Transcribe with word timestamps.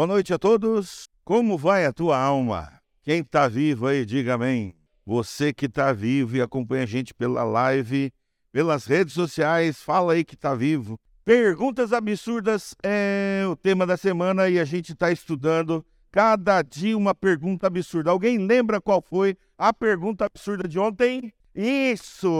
Boa 0.00 0.06
noite 0.06 0.32
a 0.32 0.38
todos. 0.38 1.10
Como 1.22 1.58
vai 1.58 1.84
a 1.84 1.92
tua 1.92 2.18
alma? 2.18 2.80
Quem 3.02 3.20
está 3.20 3.46
vivo 3.46 3.86
aí, 3.86 4.06
diga 4.06 4.32
amém. 4.32 4.74
Você 5.04 5.52
que 5.52 5.66
está 5.66 5.92
vivo 5.92 6.38
e 6.38 6.40
acompanha 6.40 6.84
a 6.84 6.86
gente 6.86 7.12
pela 7.12 7.44
live, 7.44 8.10
pelas 8.50 8.86
redes 8.86 9.12
sociais, 9.12 9.82
fala 9.82 10.14
aí 10.14 10.24
que 10.24 10.36
está 10.36 10.54
vivo. 10.54 10.98
Perguntas 11.22 11.92
absurdas 11.92 12.74
é 12.82 13.44
o 13.46 13.54
tema 13.54 13.86
da 13.86 13.98
semana 13.98 14.48
e 14.48 14.58
a 14.58 14.64
gente 14.64 14.92
está 14.92 15.12
estudando 15.12 15.84
cada 16.10 16.62
dia 16.62 16.96
uma 16.96 17.14
pergunta 17.14 17.66
absurda. 17.66 18.10
Alguém 18.10 18.38
lembra 18.38 18.80
qual 18.80 19.02
foi 19.02 19.36
a 19.58 19.70
pergunta 19.70 20.24
absurda 20.24 20.66
de 20.66 20.78
ontem? 20.78 21.30
Isso! 21.54 22.30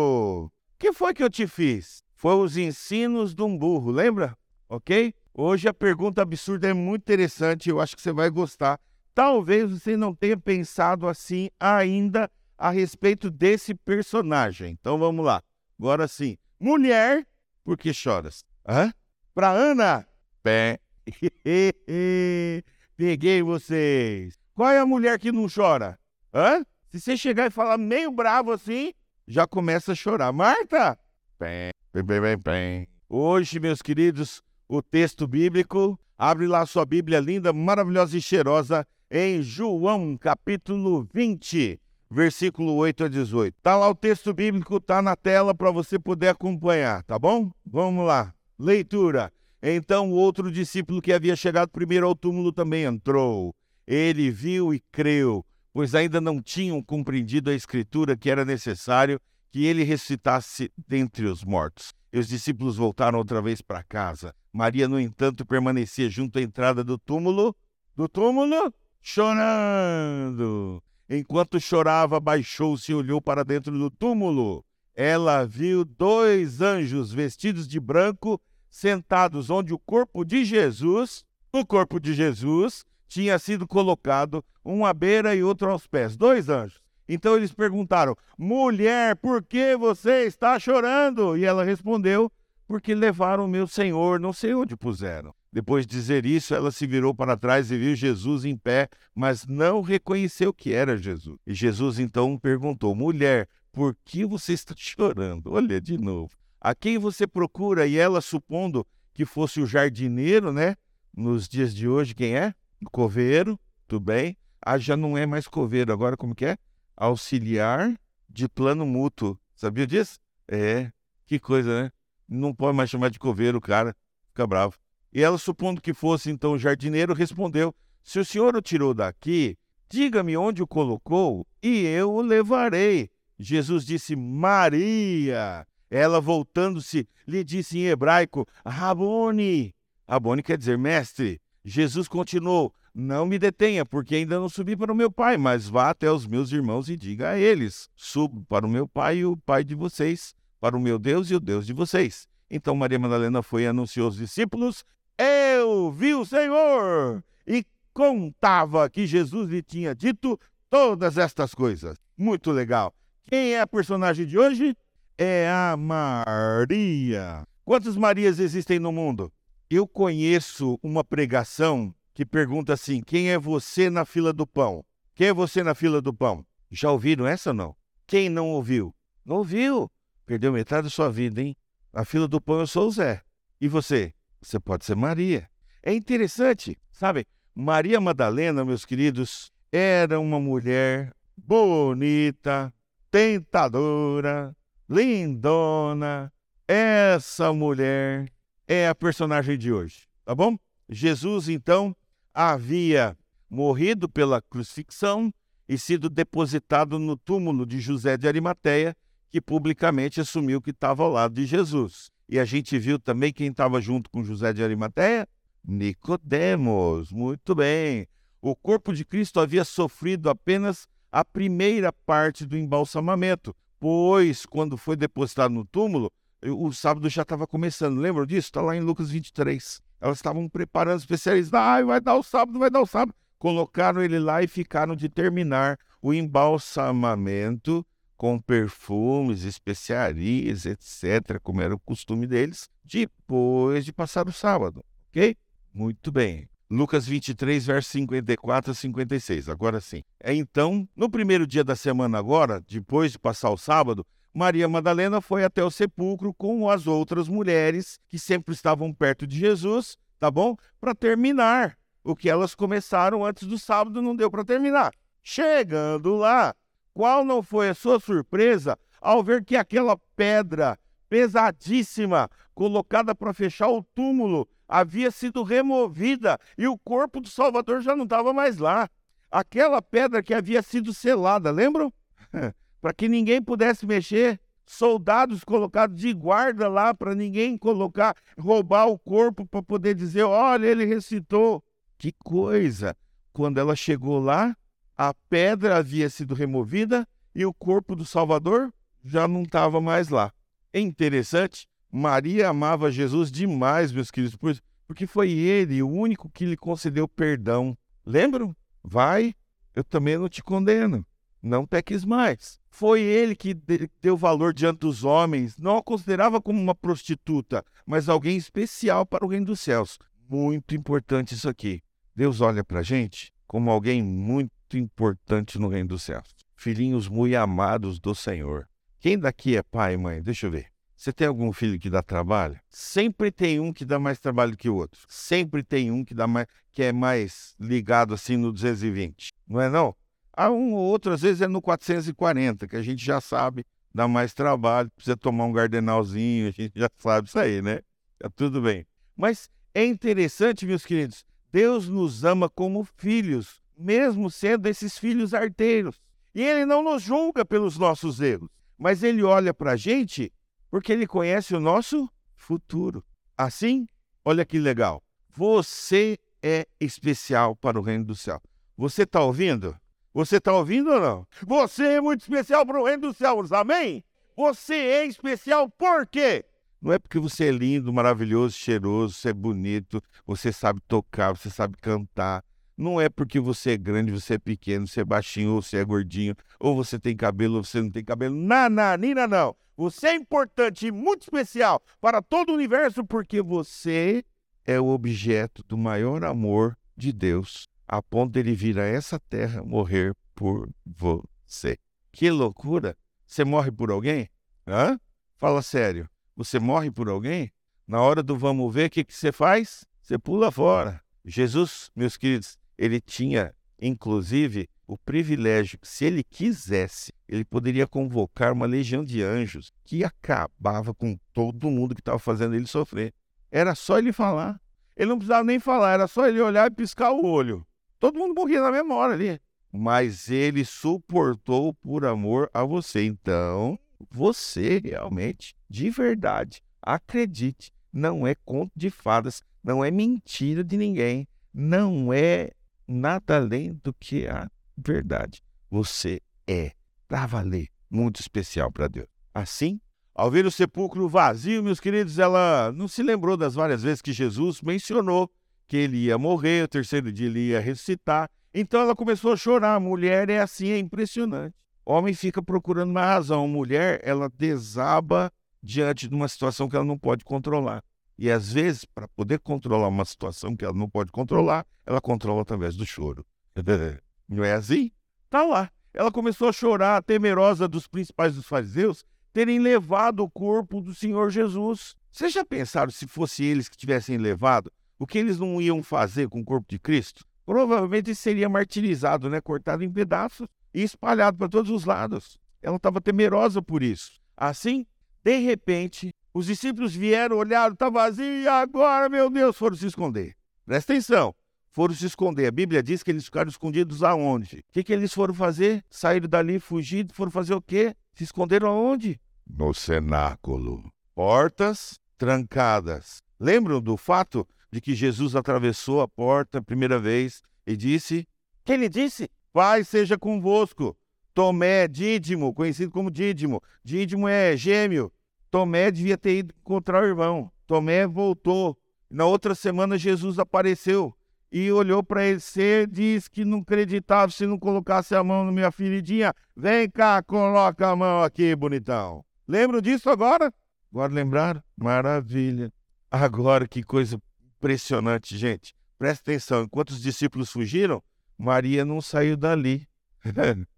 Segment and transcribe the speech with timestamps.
[0.46, 2.02] O que foi que eu te fiz?
[2.14, 4.34] Foi os ensinos de um burro, lembra?
[4.66, 5.12] Ok?
[5.42, 8.78] Hoje a pergunta absurda é muito interessante, eu acho que você vai gostar.
[9.14, 14.76] Talvez você não tenha pensado assim ainda a respeito desse personagem.
[14.78, 15.42] Então vamos lá.
[15.78, 16.36] Agora sim.
[16.60, 17.26] Mulher,
[17.64, 18.44] por que choras?
[18.68, 18.92] Hã?
[19.32, 20.06] Pra Ana?
[20.42, 20.78] Pé.
[22.94, 24.38] Peguei vocês.
[24.54, 25.98] Qual é a mulher que não chora?
[26.34, 26.62] Hã?
[26.90, 28.92] Se você chegar e falar meio bravo assim,
[29.26, 30.34] já começa a chorar.
[30.34, 30.98] Marta?
[31.38, 31.70] Pé.
[31.92, 32.86] Pé, pé, pé, pé.
[33.08, 35.98] Hoje, meus queridos, o texto bíblico.
[36.16, 43.08] Abre lá sua Bíblia linda, maravilhosa e cheirosa em João, capítulo 20, versículo 8 a
[43.08, 43.56] 18.
[43.60, 47.50] Tá lá o texto bíblico, tá na tela para você poder acompanhar, tá bom?
[47.66, 48.32] Vamos lá.
[48.56, 49.32] Leitura.
[49.60, 53.52] Então o outro discípulo que havia chegado primeiro ao túmulo também entrou.
[53.84, 59.64] Ele viu e creu, pois ainda não tinham compreendido a escritura que era necessário que
[59.64, 61.92] ele ressuscitasse dentre os mortos.
[62.12, 64.34] E os discípulos voltaram outra vez para casa.
[64.52, 67.54] Maria, no entanto, permanecia junto à entrada do túmulo,
[67.96, 70.82] do túmulo, chorando.
[71.08, 74.64] Enquanto chorava, baixou-se e olhou para dentro do túmulo.
[74.94, 81.98] Ela viu dois anjos vestidos de branco sentados onde o corpo de Jesus, o corpo
[81.98, 86.16] de Jesus, tinha sido colocado, um à beira e outro aos pés.
[86.16, 86.80] Dois anjos.
[87.12, 91.36] Então eles perguntaram: Mulher, por que você está chorando?
[91.36, 92.30] E ela respondeu:
[92.68, 95.34] Porque levaram meu senhor, não sei onde puseram.
[95.52, 99.44] Depois de dizer isso, ela se virou para trás e viu Jesus em pé, mas
[99.44, 101.36] não reconheceu que era Jesus.
[101.44, 105.52] E Jesus então perguntou: Mulher, por que você está chorando?
[105.52, 106.30] Olha de novo.
[106.60, 107.88] A quem você procura?
[107.88, 110.76] E ela, supondo que fosse o jardineiro, né?
[111.16, 112.54] Nos dias de hoje, quem é?
[112.86, 114.36] O coveiro, tudo bem?
[114.64, 116.56] Ah, já não é mais coveiro, agora como que é?
[117.00, 119.38] Auxiliar de plano mútuo.
[119.56, 120.18] Sabia disso?
[120.46, 120.92] É,
[121.26, 121.92] que coisa, né?
[122.28, 123.96] Não pode mais chamar de coveiro cara,
[124.28, 124.76] fica bravo.
[125.12, 127.74] E ela, supondo que fosse então o jardineiro, respondeu:
[128.04, 129.56] Se o senhor o tirou daqui,
[129.88, 133.10] diga-me onde o colocou e eu o levarei.
[133.38, 135.66] Jesus disse: Maria.
[135.90, 139.74] Ela, voltando-se, lhe disse em hebraico: Rabone.
[140.08, 141.40] Rabone quer dizer mestre.
[141.64, 145.90] Jesus continuou: não me detenha, porque ainda não subi para o meu pai, mas vá
[145.90, 149.36] até os meus irmãos e diga a eles: subo para o meu pai e o
[149.36, 152.26] pai de vocês, para o meu Deus e o Deus de vocês.
[152.50, 154.84] Então Maria Madalena foi e anunciou aos discípulos:
[155.16, 157.22] Eu vi o Senhor!
[157.46, 160.38] E contava que Jesus lhe tinha dito
[160.68, 161.96] todas estas coisas.
[162.18, 162.92] Muito legal.
[163.26, 164.76] Quem é a personagem de hoje?
[165.16, 167.46] É a Maria.
[167.64, 169.32] Quantas Marias existem no mundo?
[169.72, 174.84] Eu conheço uma pregação que pergunta assim: quem é você na fila do pão?
[175.14, 176.44] Quem é você na fila do pão?
[176.72, 177.76] Já ouviram essa ou não?
[178.04, 178.92] Quem não ouviu?
[179.24, 179.88] Não ouviu?
[180.26, 181.56] Perdeu metade da sua vida, hein?
[181.92, 183.22] Na fila do pão eu sou o Zé.
[183.60, 184.12] E você?
[184.42, 185.48] Você pode ser Maria.
[185.84, 187.24] É interessante, sabe?
[187.54, 192.74] Maria Madalena, meus queridos, era uma mulher bonita,
[193.08, 194.52] tentadora,
[194.88, 196.32] lindona.
[196.66, 198.26] Essa mulher
[198.72, 200.56] é a personagem de hoje, tá bom?
[200.88, 201.92] Jesus, então,
[202.32, 203.18] havia
[203.50, 205.34] morrido pela crucifixão
[205.68, 208.96] e sido depositado no túmulo de José de Arimateia,
[209.28, 212.12] que publicamente assumiu que estava ao lado de Jesus.
[212.28, 215.26] E a gente viu também quem estava junto com José de Arimateia?
[215.66, 217.10] Nicodemos.
[217.10, 218.06] Muito bem.
[218.40, 224.94] O corpo de Cristo havia sofrido apenas a primeira parte do embalsamamento, pois quando foi
[224.94, 226.12] depositado no túmulo,
[226.44, 227.98] o sábado já estava começando.
[227.98, 228.48] Lembram disso?
[228.48, 229.80] Está lá em Lucas 23.
[230.00, 231.52] Elas estavam preparando especialistas.
[231.54, 233.14] Ah, vai dar o sábado, vai dar o sábado.
[233.38, 237.84] Colocaram ele lá e ficaram de terminar o embalsamamento
[238.16, 245.34] com perfumes, especiarias, etc., como era o costume deles, depois de passar o sábado, ok?
[245.72, 246.46] Muito bem.
[246.70, 249.48] Lucas 23, versos 54 a 56.
[249.48, 250.02] Agora sim.
[250.22, 255.20] É então, no primeiro dia da semana agora, depois de passar o sábado, Maria Madalena
[255.20, 260.30] foi até o sepulcro com as outras mulheres que sempre estavam perto de Jesus, tá
[260.30, 260.56] bom?
[260.80, 264.92] Para terminar o que elas começaram antes do sábado, não deu para terminar.
[265.22, 266.54] Chegando lá,
[266.94, 270.78] qual não foi a sua surpresa ao ver que aquela pedra
[271.08, 277.96] pesadíssima, colocada para fechar o túmulo, havia sido removida e o corpo do Salvador já
[277.96, 278.88] não estava mais lá.
[279.30, 281.92] Aquela pedra que havia sido selada, lembram?
[282.80, 288.98] para que ninguém pudesse mexer, soldados colocados de guarda lá para ninguém colocar, roubar o
[288.98, 291.62] corpo para poder dizer: olha, ele ressuscitou.
[291.98, 292.96] Que coisa!
[293.32, 294.56] Quando ela chegou lá,
[294.96, 298.72] a pedra havia sido removida e o corpo do Salvador
[299.04, 300.32] já não estava mais lá.
[300.72, 304.38] É interessante, Maria amava Jesus demais, meus queridos,
[304.86, 307.76] porque foi ele o único que lhe concedeu perdão.
[308.04, 308.54] Lembram?
[308.82, 309.34] Vai,
[309.74, 311.04] eu também não te condeno.
[311.42, 312.60] Não peques mais.
[312.68, 313.54] Foi ele que
[314.00, 319.24] deu valor diante dos homens, não a considerava como uma prostituta, mas alguém especial para
[319.24, 319.98] o reino dos céus.
[320.28, 321.82] Muito importante isso aqui.
[322.14, 326.28] Deus olha para a gente como alguém muito importante no reino dos céus.
[326.54, 328.68] Filhinhos muito amados do Senhor.
[329.00, 330.22] Quem daqui é pai e mãe?
[330.22, 330.66] Deixa eu ver.
[330.94, 332.60] Você tem algum filho que dá trabalho?
[332.68, 335.00] Sempre tem um que dá mais trabalho que o outro.
[335.08, 339.32] Sempre tem um que dá mais, que é mais ligado assim no 220.
[339.48, 339.96] Não é não?
[340.40, 343.62] Há um ou outro, às vezes é no 440, que a gente já sabe,
[343.94, 347.80] dá mais trabalho, precisa tomar um gardenalzinho, a gente já sabe isso aí, né?
[348.18, 348.86] Tá tudo bem.
[349.14, 356.00] Mas é interessante, meus queridos, Deus nos ama como filhos, mesmo sendo esses filhos arteiros.
[356.34, 358.48] E Ele não nos julga pelos nossos erros,
[358.78, 360.32] mas Ele olha para a gente
[360.70, 363.04] porque Ele conhece o nosso futuro.
[363.36, 363.86] Assim,
[364.24, 365.02] olha que legal.
[365.28, 368.40] Você é especial para o reino do céu.
[368.74, 369.78] Você está ouvindo?
[370.12, 371.26] Você está ouvindo ou não?
[371.46, 374.02] Você é muito especial para o reino dos céus, amém?
[374.36, 376.44] Você é especial por quê?
[376.82, 381.48] Não é porque você é lindo, maravilhoso, cheiroso, você é bonito, você sabe tocar, você
[381.48, 382.42] sabe cantar.
[382.76, 385.84] Não é porque você é grande, você é pequeno, você é baixinho, ou você é
[385.84, 388.34] gordinho, ou você tem cabelo, ou você não tem cabelo.
[388.34, 389.54] Nananina, não.
[389.76, 394.24] Você é importante e muito especial para todo o universo porque você
[394.64, 399.64] é o objeto do maior amor de Deus a ponto dele vir a essa terra
[399.64, 401.76] morrer por você.
[402.12, 402.96] Que loucura!
[403.26, 404.28] Você morre por alguém?
[404.64, 404.96] Hã?
[405.36, 406.08] Fala sério.
[406.36, 407.50] Você morre por alguém?
[407.88, 409.84] Na hora do vamos ver, o que, que você faz?
[410.00, 411.02] Você pula fora.
[411.24, 413.52] Jesus, meus queridos, ele tinha,
[413.82, 420.04] inclusive, o privilégio que, se ele quisesse, ele poderia convocar uma legião de anjos que
[420.04, 423.12] acabava com todo mundo que estava fazendo ele sofrer.
[423.50, 424.60] Era só ele falar.
[424.96, 427.66] Ele não precisava nem falar, era só ele olhar e piscar o olho.
[428.00, 429.40] Todo mundo morria na memória ali.
[429.70, 433.04] Mas ele suportou por amor a você.
[433.04, 433.78] Então,
[434.10, 441.28] você realmente, de verdade, acredite, não é conto de fadas, não é mentira de ninguém,
[441.52, 442.50] não é
[442.88, 445.42] nada além do que a verdade.
[445.70, 446.72] Você é,
[447.06, 449.06] para valer, muito especial para Deus.
[449.34, 449.78] Assim,
[450.14, 454.12] ao ver o sepulcro vazio, meus queridos, ela não se lembrou das várias vezes que
[454.12, 455.30] Jesus mencionou
[455.70, 458.28] que ele ia morrer, o terceiro dia ele ia ressuscitar.
[458.52, 459.76] Então ela começou a chorar.
[459.76, 461.54] A mulher é assim, é impressionante.
[461.86, 463.44] Homem fica procurando uma razão.
[463.44, 465.32] A mulher, ela desaba
[465.62, 467.84] diante de uma situação que ela não pode controlar.
[468.18, 472.42] E às vezes, para poder controlar uma situação que ela não pode controlar, ela controla
[472.42, 473.24] através do choro.
[474.28, 474.90] Não é assim?
[475.28, 475.70] Tá lá.
[475.92, 481.30] Ela começou a chorar, temerosa dos principais dos fariseus terem levado o corpo do Senhor
[481.30, 481.94] Jesus.
[482.12, 484.70] Vocês já pensaram se fosse eles que tivessem levado?
[485.00, 487.24] O que eles não iam fazer com o corpo de Cristo?
[487.46, 489.40] Provavelmente seria martirizado, né?
[489.40, 492.38] cortado em pedaços e espalhado para todos os lados.
[492.60, 494.20] Ela estava temerosa por isso.
[494.36, 494.86] Assim,
[495.24, 500.36] de repente, os discípulos vieram, olharam, está vazio, e agora, meu Deus, foram se esconder.
[500.66, 501.34] Presta atenção,
[501.70, 502.48] foram se esconder.
[502.48, 504.58] A Bíblia diz que eles ficaram escondidos aonde?
[504.58, 505.82] O que, que eles foram fazer?
[505.88, 507.96] Saíram dali, fugidos, foram fazer o quê?
[508.12, 509.18] Se esconderam aonde?
[509.48, 510.92] No cenáculo.
[511.14, 513.22] Portas trancadas.
[513.40, 518.26] Lembram do fato de que Jesus atravessou a porta a primeira vez e disse:
[518.64, 519.28] Que ele disse?
[519.52, 520.96] Pai seja convosco.
[521.34, 523.62] Tomé, Dídimo, conhecido como Dídimo.
[523.84, 525.12] Dídimo é gêmeo.
[525.50, 527.50] Tomé devia ter ido encontrar o irmão.
[527.66, 528.76] Tomé voltou.
[529.08, 531.12] Na outra semana, Jesus apareceu
[531.50, 532.38] e olhou para ele.
[532.38, 536.32] Você diz que não acreditava se não colocasse a mão na minha feridinha.
[536.56, 539.24] Vem cá, coloca a mão aqui, bonitão.
[539.48, 540.52] Lembram disso agora?
[540.92, 541.62] Agora lembraram?
[541.76, 542.72] Maravilha.
[543.10, 544.20] Agora que coisa
[544.60, 545.74] impressionante, gente.
[545.98, 548.02] Presta atenção, enquanto os discípulos fugiram,
[548.38, 549.88] Maria não saiu dali.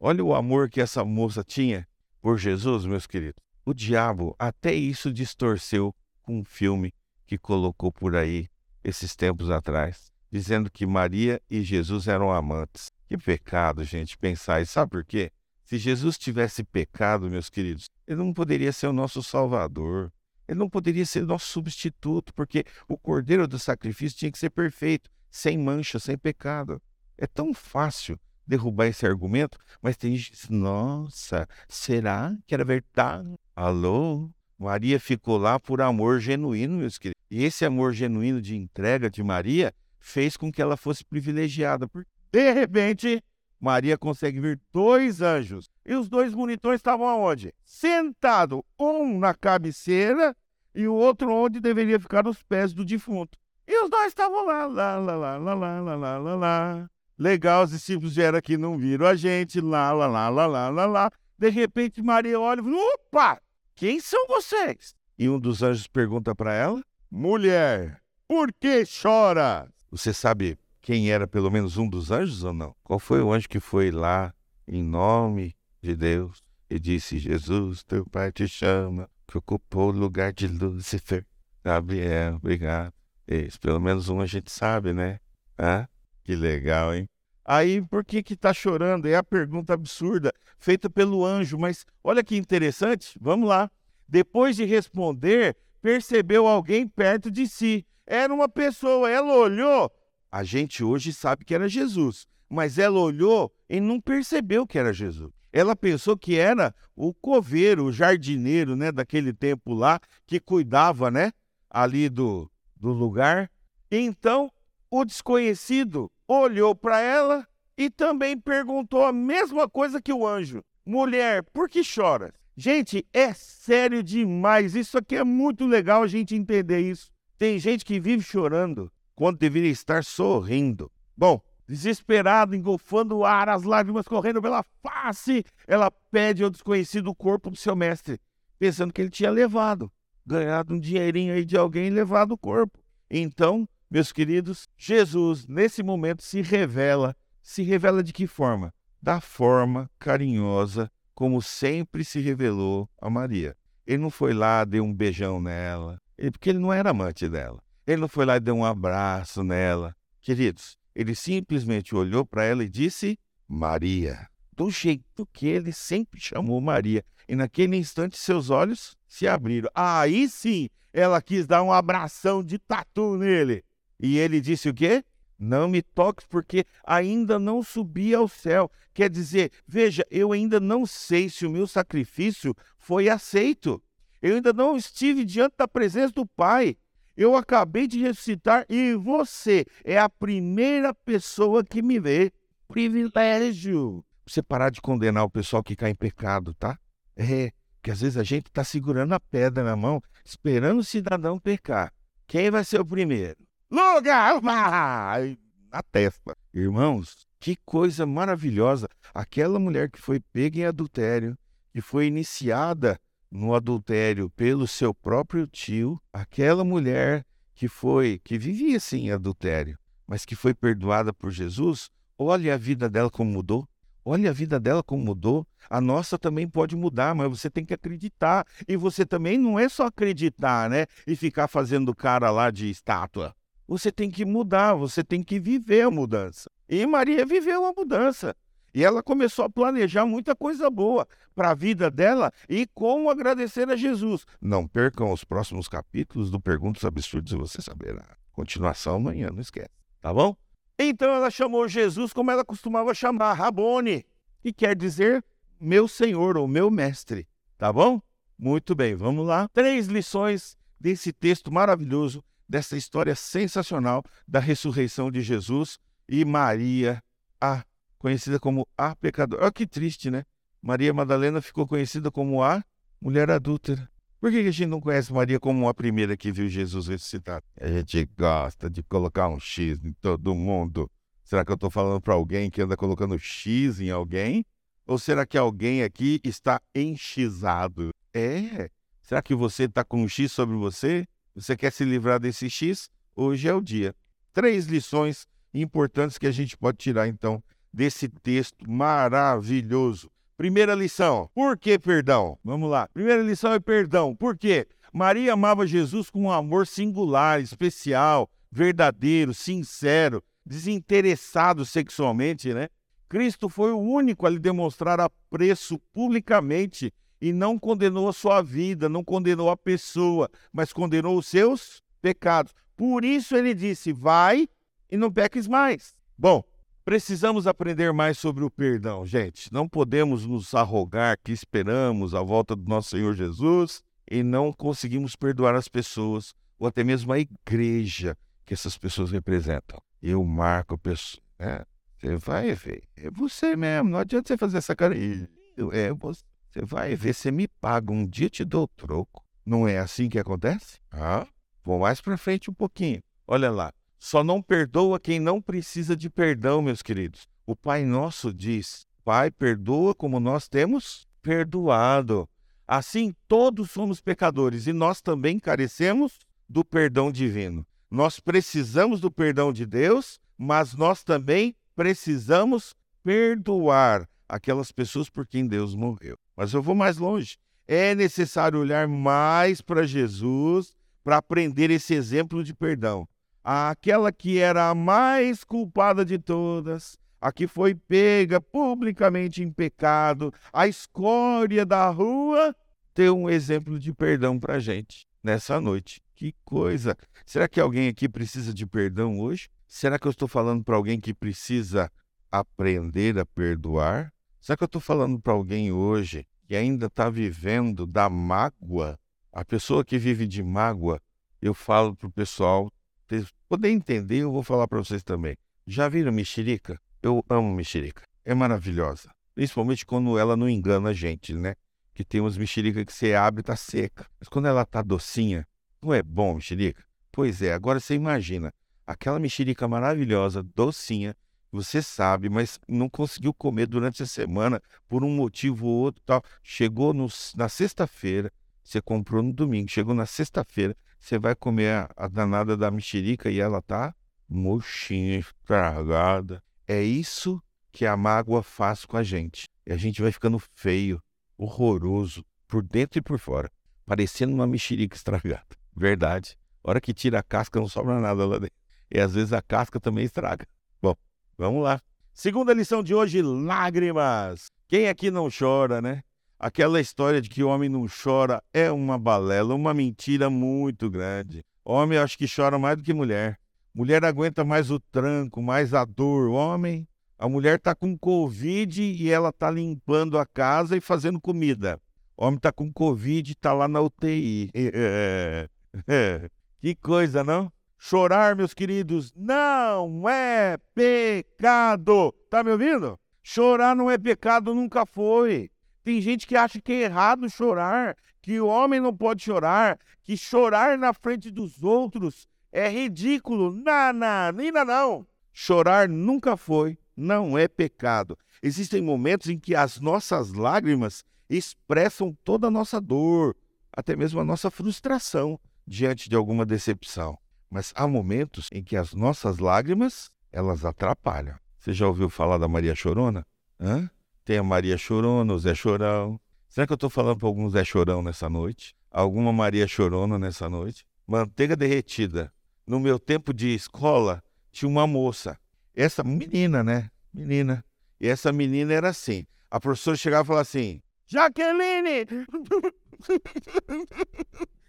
[0.00, 1.86] Olha o amor que essa moça tinha
[2.20, 3.42] por Jesus, meus queridos.
[3.64, 6.92] O diabo até isso distorceu com um filme
[7.26, 8.48] que colocou por aí
[8.82, 12.90] esses tempos atrás, dizendo que Maria e Jesus eram amantes.
[13.08, 14.72] Que pecado, gente, pensar isso.
[14.72, 15.30] Sabe por quê?
[15.64, 20.12] Se Jesus tivesse pecado, meus queridos, ele não poderia ser o nosso Salvador.
[20.48, 25.10] Ele não poderia ser nosso substituto, porque o cordeiro do sacrifício tinha que ser perfeito,
[25.30, 26.80] sem mancha, sem pecado.
[27.16, 32.64] É tão fácil derrubar esse argumento, mas tem gente que diz, nossa, será que era
[32.64, 33.34] verdade?
[33.54, 34.30] Alô?
[34.58, 37.20] Maria ficou lá por amor genuíno, meus queridos.
[37.30, 41.88] E esse amor genuíno de entrega de Maria fez com que ela fosse privilegiada.
[41.88, 43.22] Porque, de repente,
[43.62, 45.70] Maria consegue ver dois anjos.
[45.86, 47.54] E os dois monitores estavam aonde?
[47.64, 50.34] Sentado, um na cabeceira
[50.74, 53.38] e o outro onde deveria ficar os pés do defunto.
[53.68, 56.90] E os dois estavam lá, lá, lá, lá, lá, lá, lá, lá, lá, lá.
[57.16, 60.86] Legal, os discípulos vieram aqui, não viram a gente, lá, lá, lá, lá, lá, lá,
[60.86, 61.10] lá.
[61.38, 63.40] De repente, Maria olha e fala, opa,
[63.76, 64.96] quem são vocês?
[65.16, 69.68] E um dos anjos pergunta para ela, mulher, por que chora?
[69.88, 72.74] Você sabe quem era pelo menos um dos anjos ou não?
[72.82, 74.34] Qual foi o anjo que foi lá
[74.66, 80.32] em nome de Deus e disse, Jesus, teu pai te chama, que ocupou o lugar
[80.32, 81.24] de Lúcifer.
[81.64, 82.92] Gabriel, obrigado.
[83.26, 85.20] Esse, pelo menos um a gente sabe, né?
[85.56, 85.88] Ah,
[86.24, 87.08] que legal, hein?
[87.44, 89.06] Aí, por que que tá chorando?
[89.06, 93.70] É a pergunta absurda, feita pelo anjo, mas olha que interessante, vamos lá.
[94.08, 97.86] Depois de responder, percebeu alguém perto de si.
[98.06, 99.92] Era uma pessoa, ela olhou.
[100.32, 104.90] A gente hoje sabe que era Jesus, mas ela olhou e não percebeu que era
[104.90, 105.30] Jesus.
[105.52, 111.32] Ela pensou que era o coveiro, o jardineiro, né, daquele tempo lá, que cuidava, né,
[111.68, 113.50] ali do, do lugar.
[113.90, 114.50] Então,
[114.90, 117.46] o desconhecido olhou para ela
[117.76, 122.32] e também perguntou a mesma coisa que o anjo: Mulher, por que choras?
[122.56, 124.74] Gente, é sério demais.
[124.74, 127.10] Isso aqui é muito legal a gente entender isso.
[127.36, 130.90] Tem gente que vive chorando quando deveria estar sorrindo.
[131.16, 137.14] Bom, desesperado, engolfando o ar, as lágrimas correndo pela face, ela pede ao desconhecido o
[137.14, 138.20] corpo do seu mestre,
[138.58, 139.90] pensando que ele tinha levado,
[140.24, 142.78] ganhado um dinheirinho aí de alguém e levado o corpo.
[143.10, 147.14] Então, meus queridos, Jesus, nesse momento, se revela.
[147.42, 148.72] Se revela de que forma?
[149.02, 153.56] Da forma carinhosa, como sempre se revelou a Maria.
[153.86, 155.98] Ele não foi lá, deu um beijão nela,
[156.30, 157.60] porque ele não era amante dela.
[157.86, 159.94] Ele não foi lá e deu um abraço nela.
[160.20, 164.28] Queridos, ele simplesmente olhou para ela e disse: Maria.
[164.54, 167.04] Do jeito que ele sempre chamou Maria.
[167.28, 169.68] E naquele instante seus olhos se abriram.
[169.74, 173.64] Aí sim, ela quis dar um abração de tatu nele.
[173.98, 175.04] E ele disse o quê?
[175.38, 178.70] Não me toques, porque ainda não subi ao céu.
[178.94, 183.82] Quer dizer, veja, eu ainda não sei se o meu sacrifício foi aceito.
[184.20, 186.76] Eu ainda não estive diante da presença do Pai.
[187.16, 192.32] Eu acabei de ressuscitar e você é a primeira pessoa que me vê.
[192.68, 194.04] Privilégio.
[194.26, 196.78] Você parar de condenar o pessoal que cai em pecado, tá?
[197.16, 197.50] É,
[197.82, 201.92] que às vezes a gente está segurando a pedra na mão, esperando o cidadão pecar.
[202.26, 203.36] Quem vai ser o primeiro?
[203.70, 204.40] lugar
[205.70, 206.36] na testa.
[206.52, 208.88] Irmãos, que coisa maravilhosa.
[209.14, 211.36] Aquela mulher que foi pega em adultério,
[211.72, 212.98] que foi iniciada
[213.32, 217.24] no adultério pelo seu próprio tio, aquela mulher
[217.54, 222.90] que foi, que vivia em adultério, mas que foi perdoada por Jesus, olha a vida
[222.90, 223.66] dela como mudou.
[224.04, 225.46] Olha a vida dela como mudou.
[225.70, 228.44] A nossa também pode mudar, mas você tem que acreditar.
[228.66, 230.86] E você também não é só acreditar, né?
[231.06, 233.32] E ficar fazendo cara lá de estátua.
[233.66, 236.50] Você tem que mudar, você tem que viver a mudança.
[236.68, 238.34] E Maria viveu a mudança.
[238.74, 243.68] E ela começou a planejar muita coisa boa para a vida dela e como agradecer
[243.68, 244.24] a Jesus.
[244.40, 248.04] Não percam os próximos capítulos do Perguntas Absurdas e você saberá.
[248.32, 249.70] Continuação amanhã, não esquece.
[250.00, 250.34] Tá bom?
[250.78, 254.06] Então ela chamou Jesus como ela costumava chamar, Rabone,
[254.40, 255.24] que quer dizer
[255.60, 257.28] meu Senhor ou meu mestre.
[257.58, 258.00] Tá bom?
[258.38, 259.48] Muito bem, vamos lá.
[259.52, 267.02] Três lições desse texto maravilhoso dessa história sensacional da ressurreição de Jesus e Maria,
[267.40, 267.64] a
[268.02, 269.44] conhecida como a pecadora.
[269.44, 270.24] Olha que triste, né?
[270.60, 272.62] Maria Madalena ficou conhecida como a
[273.00, 273.88] mulher adúltera.
[274.20, 277.44] Por que a gente não conhece Maria como a primeira que viu Jesus ressuscitado?
[277.60, 280.90] A gente gosta de colocar um X em todo mundo.
[281.22, 284.44] Será que eu estou falando para alguém que anda colocando X em alguém?
[284.84, 287.90] Ou será que alguém aqui está enxizado?
[288.12, 288.68] É.
[289.00, 291.06] Será que você está com um X sobre você?
[291.36, 292.90] Você quer se livrar desse X?
[293.14, 293.94] Hoje é o dia.
[294.32, 297.42] Três lições importantes que a gente pode tirar, então,
[297.72, 300.10] desse texto maravilhoso.
[300.36, 302.38] Primeira lição, por que perdão?
[302.44, 302.88] Vamos lá.
[302.92, 304.14] Primeira lição é perdão.
[304.14, 304.66] Por quê?
[304.92, 312.68] Maria amava Jesus com um amor singular, especial, verdadeiro, sincero, desinteressado sexualmente, né?
[313.08, 318.88] Cristo foi o único a lhe demonstrar apreço publicamente e não condenou a sua vida,
[318.88, 322.52] não condenou a pessoa, mas condenou os seus pecados.
[322.76, 324.48] Por isso ele disse: vai
[324.90, 325.94] e não peques mais.
[326.18, 326.42] Bom,
[326.84, 329.52] precisamos aprender mais sobre o perdão, gente.
[329.52, 335.16] Não podemos nos arrogar que esperamos a volta do nosso Senhor Jesus e não conseguimos
[335.16, 339.80] perdoar as pessoas ou até mesmo a igreja que essas pessoas representam.
[340.02, 341.22] Eu marco a pessoa.
[341.38, 341.64] Né?
[341.98, 342.82] Você vai ver.
[342.96, 343.90] É você mesmo.
[343.90, 344.94] Não adianta você fazer essa cara.
[344.96, 346.22] É você.
[346.52, 347.92] Você vai ver, você me paga.
[347.92, 349.24] Um dia te dou troco.
[349.44, 350.78] Não é assim que acontece?
[350.90, 351.26] Ah,
[351.64, 353.00] vou mais para frente um pouquinho.
[353.26, 353.72] Olha lá.
[354.04, 357.28] Só não perdoa quem não precisa de perdão, meus queridos.
[357.46, 362.28] O Pai Nosso diz: Pai, perdoa como nós temos perdoado.
[362.66, 366.18] Assim, todos somos pecadores e nós também carecemos
[366.48, 367.64] do perdão divino.
[367.88, 375.46] Nós precisamos do perdão de Deus, mas nós também precisamos perdoar aquelas pessoas por quem
[375.46, 376.18] Deus morreu.
[376.36, 377.36] Mas eu vou mais longe.
[377.68, 383.06] É necessário olhar mais para Jesus para aprender esse exemplo de perdão
[383.42, 390.32] aquela que era a mais culpada de todas, a que foi pega publicamente em pecado,
[390.52, 392.54] a escória da rua,
[392.94, 396.02] ter um exemplo de perdão para gente nessa noite.
[396.14, 396.96] Que coisa!
[397.24, 399.48] Será que alguém aqui precisa de perdão hoje?
[399.66, 401.90] Será que eu estou falando para alguém que precisa
[402.30, 404.12] aprender a perdoar?
[404.40, 408.98] Será que eu estou falando para alguém hoje que ainda está vivendo da mágoa?
[409.32, 411.00] A pessoa que vive de mágoa,
[411.40, 412.70] eu falo para o pessoal,
[413.48, 415.36] poder entender, eu vou falar para vocês também.
[415.66, 416.80] Já viram mexerica?
[417.02, 418.02] Eu amo mexerica.
[418.24, 419.10] É maravilhosa.
[419.34, 421.54] Principalmente quando ela não engana a gente, né?
[421.94, 424.06] Que tem umas mexerica que você abre e tá seca.
[424.18, 425.46] Mas quando ela tá docinha,
[425.80, 426.84] não é bom mexerica?
[427.10, 428.52] Pois é, agora você imagina.
[428.86, 431.14] Aquela mexerica maravilhosa, docinha,
[431.52, 436.22] você sabe, mas não conseguiu comer durante a semana por um motivo ou outro tal.
[436.42, 438.32] Chegou no, na sexta-feira,
[438.64, 443.40] você comprou no domingo, chegou na sexta-feira, você vai comer a, danada da mexerica e
[443.40, 443.92] ela tá
[444.28, 446.40] mochinha, estragada.
[446.66, 447.42] É isso
[447.72, 449.46] que a mágoa faz com a gente.
[449.66, 451.02] E a gente vai ficando feio,
[451.36, 453.50] horroroso, por dentro e por fora,
[453.84, 455.44] parecendo uma mexerica estragada.
[455.76, 456.38] Verdade.
[456.62, 458.56] Hora que tira a casca não sobra nada lá dentro.
[458.88, 460.46] E às vezes a casca também estraga.
[460.80, 460.94] Bom,
[461.36, 461.80] vamos lá.
[462.14, 464.46] Segunda lição de hoje: lágrimas.
[464.68, 466.04] Quem aqui não chora, né?
[466.42, 471.44] Aquela história de que o homem não chora é uma balela, uma mentira muito grande.
[471.64, 473.38] Homem, acho que chora mais do que mulher.
[473.72, 476.30] Mulher aguenta mais o tranco, mais a dor.
[476.30, 476.84] Homem,
[477.16, 481.80] a mulher tá com Covid e ela tá limpando a casa e fazendo comida.
[482.16, 484.50] Homem tá com Covid e tá lá na UTI.
[484.52, 485.48] É,
[485.86, 486.28] é.
[486.60, 487.52] Que coisa, não?
[487.78, 492.12] Chorar, meus queridos, não é pecado.
[492.28, 492.98] Tá me ouvindo?
[493.22, 495.51] Chorar não é pecado, nunca foi.
[495.84, 500.16] Tem gente que acha que é errado chorar, que o homem não pode chorar, que
[500.16, 503.62] chorar na frente dos outros é ridículo.
[504.36, 505.06] Ainda não.
[505.32, 508.16] Chorar nunca foi, não é pecado.
[508.42, 513.34] Existem momentos em que as nossas lágrimas expressam toda a nossa dor,
[513.72, 517.18] até mesmo a nossa frustração diante de alguma decepção.
[517.50, 521.36] Mas há momentos em que as nossas lágrimas, elas atrapalham.
[521.58, 523.26] Você já ouviu falar da Maria Chorona?
[523.60, 523.90] Hã?
[524.24, 526.20] Tem a Maria Chorona, o Zé Chorão.
[526.48, 528.74] Será que eu estou falando para algum Zé Chorão nessa noite?
[528.90, 530.86] Alguma Maria Chorona nessa noite?
[531.06, 532.32] Manteiga derretida.
[532.66, 535.36] No meu tempo de escola, tinha uma moça.
[535.74, 536.90] Essa menina, né?
[537.12, 537.64] Menina.
[538.00, 539.26] E essa menina era assim.
[539.50, 542.06] A professora chegava e falava assim: Jaqueline!